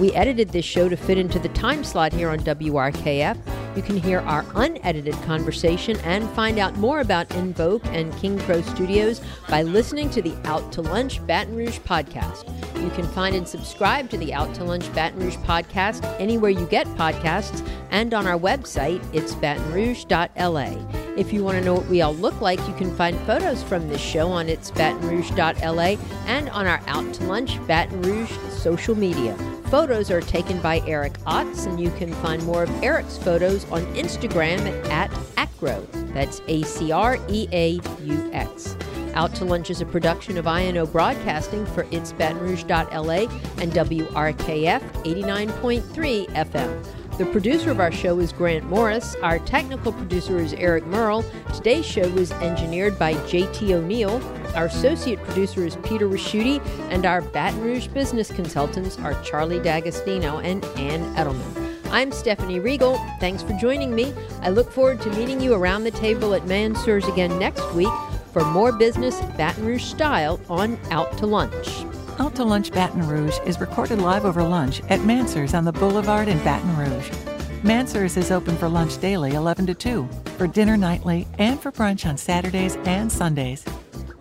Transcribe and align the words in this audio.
We 0.00 0.12
edited 0.12 0.50
this 0.50 0.64
show 0.64 0.88
to 0.88 0.96
fit 0.96 1.16
into 1.18 1.38
the 1.38 1.48
time 1.50 1.84
slot 1.84 2.12
here 2.12 2.28
on 2.28 2.40
WRKF. 2.40 3.38
You 3.76 3.82
can 3.82 3.96
hear 3.96 4.20
our 4.20 4.44
unedited 4.54 5.14
conversation 5.22 5.98
and 6.00 6.28
find 6.30 6.58
out 6.58 6.76
more 6.76 7.00
about 7.00 7.28
Envoc 7.30 7.84
and 7.86 8.14
King 8.16 8.38
Crow 8.40 8.62
Studios 8.62 9.20
by 9.48 9.62
listening 9.62 10.10
to 10.10 10.22
the 10.22 10.34
Out 10.44 10.72
to 10.72 10.82
Lunch 10.82 11.24
Baton 11.26 11.54
Rouge 11.54 11.78
podcast. 11.80 12.44
You 12.86 12.92
can 12.92 13.08
find 13.08 13.34
and 13.34 13.46
subscribe 13.46 14.08
to 14.10 14.16
the 14.16 14.32
Out 14.32 14.54
to 14.54 14.64
Lunch 14.64 14.94
Baton 14.94 15.18
Rouge 15.18 15.36
podcast 15.38 16.04
anywhere 16.20 16.52
you 16.52 16.66
get 16.66 16.86
podcasts 16.90 17.68
and 17.90 18.14
on 18.14 18.28
our 18.28 18.38
website, 18.38 19.04
it's 19.12 19.34
batonrouge.la. 19.34 21.16
If 21.16 21.32
you 21.32 21.42
want 21.42 21.58
to 21.58 21.64
know 21.64 21.74
what 21.74 21.86
we 21.86 22.02
all 22.02 22.14
look 22.14 22.40
like, 22.40 22.60
you 22.68 22.74
can 22.74 22.94
find 22.94 23.18
photos 23.20 23.60
from 23.64 23.88
this 23.88 24.00
show 24.00 24.28
on 24.28 24.48
its 24.48 24.70
Baton 24.70 25.00
batonrouge.la 25.00 25.96
and 26.26 26.48
on 26.50 26.66
our 26.68 26.80
Out 26.86 27.12
to 27.14 27.24
Lunch 27.24 27.64
Baton 27.66 28.00
Rouge 28.02 28.30
social 28.50 28.94
media. 28.94 29.36
Photos 29.68 30.10
are 30.12 30.20
taken 30.20 30.60
by 30.60 30.80
Eric 30.86 31.14
Otts, 31.26 31.66
and 31.66 31.80
you 31.80 31.90
can 31.92 32.12
find 32.14 32.40
more 32.44 32.62
of 32.62 32.82
Eric's 32.84 33.18
photos 33.18 33.64
on 33.72 33.82
Instagram 33.94 34.60
at 34.90 35.10
Acreaux. 35.36 35.84
That's 36.14 36.40
A 36.46 36.62
C 36.62 36.92
R 36.92 37.18
E 37.28 37.48
A 37.52 37.80
U 38.04 38.30
X. 38.32 38.76
Out 39.16 39.34
to 39.36 39.46
Lunch 39.46 39.70
is 39.70 39.80
a 39.80 39.86
production 39.86 40.36
of 40.36 40.46
INO 40.46 40.84
Broadcasting 40.84 41.64
for 41.64 41.86
It's 41.90 42.12
Baton 42.12 42.38
Rouge.la 42.38 42.90
and 42.90 43.72
WRKF 43.72 44.82
89.3 45.04 46.28
FM. 46.28 47.16
The 47.16 47.24
producer 47.24 47.70
of 47.70 47.80
our 47.80 47.90
show 47.90 48.20
is 48.20 48.30
Grant 48.30 48.66
Morris. 48.66 49.16
Our 49.22 49.38
technical 49.38 49.90
producer 49.90 50.36
is 50.36 50.52
Eric 50.52 50.84
Merle. 50.84 51.24
Today's 51.54 51.86
show 51.86 52.06
was 52.10 52.30
engineered 52.32 52.98
by 52.98 53.14
JT 53.14 53.70
O'Neill. 53.70 54.22
Our 54.54 54.66
associate 54.66 55.22
producer 55.24 55.64
is 55.64 55.76
Peter 55.76 56.06
Raschuti, 56.06 56.60
and 56.90 57.06
our 57.06 57.22
Baton 57.22 57.62
Rouge 57.62 57.86
business 57.86 58.30
consultants 58.30 58.98
are 58.98 59.18
Charlie 59.22 59.60
D'Agostino 59.60 60.40
and 60.40 60.62
Ann 60.76 61.14
Edelman. 61.14 61.80
I'm 61.90 62.12
Stephanie 62.12 62.60
Riegel. 62.60 62.98
Thanks 63.18 63.42
for 63.42 63.54
joining 63.54 63.94
me. 63.94 64.12
I 64.42 64.50
look 64.50 64.70
forward 64.70 65.00
to 65.00 65.10
meeting 65.12 65.40
you 65.40 65.54
around 65.54 65.84
the 65.84 65.90
table 65.90 66.34
at 66.34 66.46
Mansur's 66.46 67.08
again 67.08 67.38
next 67.38 67.72
week 67.72 67.88
for 68.36 68.44
more 68.44 68.70
business 68.70 69.18
Baton 69.38 69.64
Rouge 69.64 69.82
style 69.82 70.38
on 70.50 70.78
Out 70.90 71.16
to 71.16 71.26
Lunch. 71.26 71.86
Out 72.18 72.34
to 72.34 72.44
Lunch 72.44 72.70
Baton 72.70 73.08
Rouge 73.08 73.38
is 73.46 73.58
recorded 73.58 73.98
live 73.98 74.26
over 74.26 74.42
lunch 74.42 74.82
at 74.90 75.02
Mansur's 75.06 75.54
on 75.54 75.64
the 75.64 75.72
Boulevard 75.72 76.28
in 76.28 76.36
Baton 76.44 76.76
Rouge. 76.76 77.10
Mansur's 77.62 78.18
is 78.18 78.30
open 78.30 78.54
for 78.58 78.68
lunch 78.68 79.00
daily 79.00 79.32
11 79.32 79.68
to 79.68 79.74
2, 79.74 80.06
for 80.36 80.46
dinner 80.46 80.76
nightly, 80.76 81.26
and 81.38 81.58
for 81.58 81.72
brunch 81.72 82.06
on 82.06 82.18
Saturdays 82.18 82.76
and 82.84 83.10
Sundays. 83.10 83.64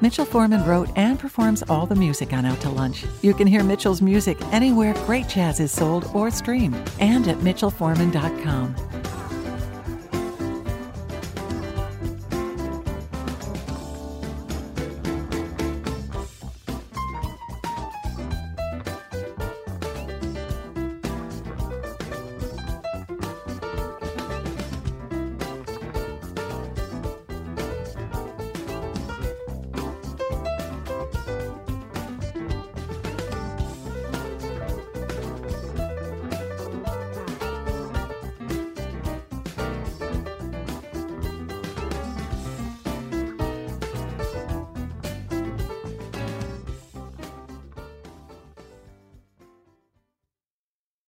Mitchell 0.00 0.24
Forman 0.24 0.66
wrote 0.66 0.88
and 0.96 1.18
performs 1.18 1.62
all 1.68 1.84
the 1.84 1.94
music 1.94 2.32
on 2.32 2.46
Out 2.46 2.60
to 2.62 2.70
Lunch. 2.70 3.04
You 3.20 3.34
can 3.34 3.46
hear 3.46 3.62
Mitchell's 3.62 4.00
music 4.00 4.40
anywhere 4.52 4.94
great 5.04 5.28
jazz 5.28 5.60
is 5.60 5.72
sold 5.72 6.06
or 6.14 6.30
streamed 6.30 6.76
and 7.00 7.28
at 7.28 7.36
mitchellforman.com. 7.38 8.99